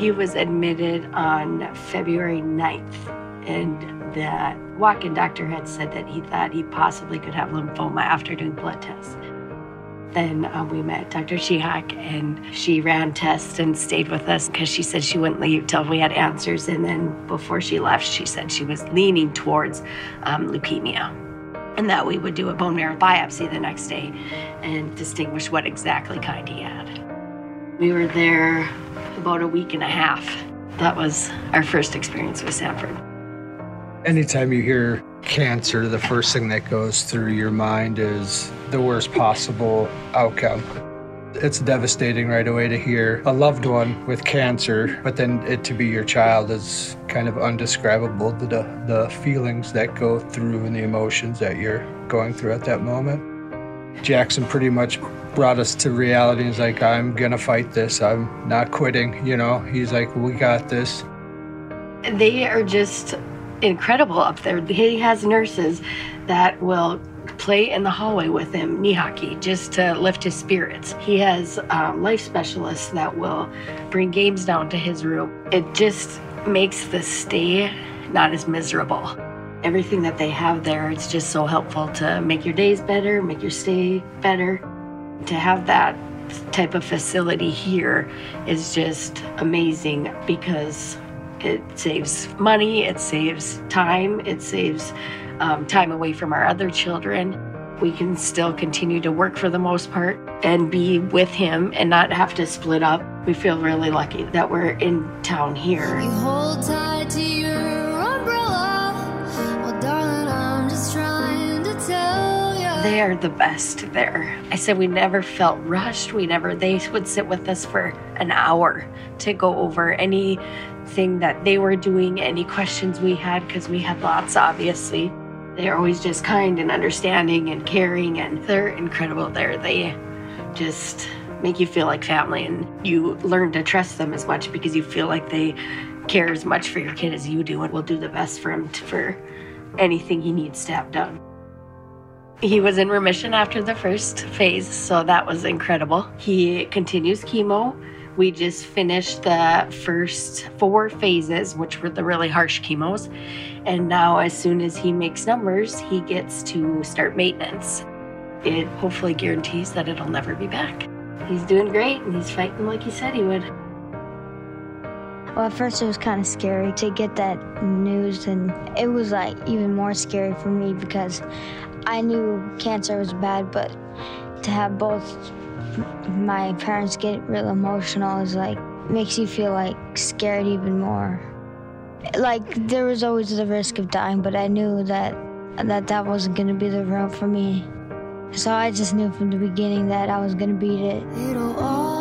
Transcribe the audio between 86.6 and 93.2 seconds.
of facility here is just amazing because it saves money, it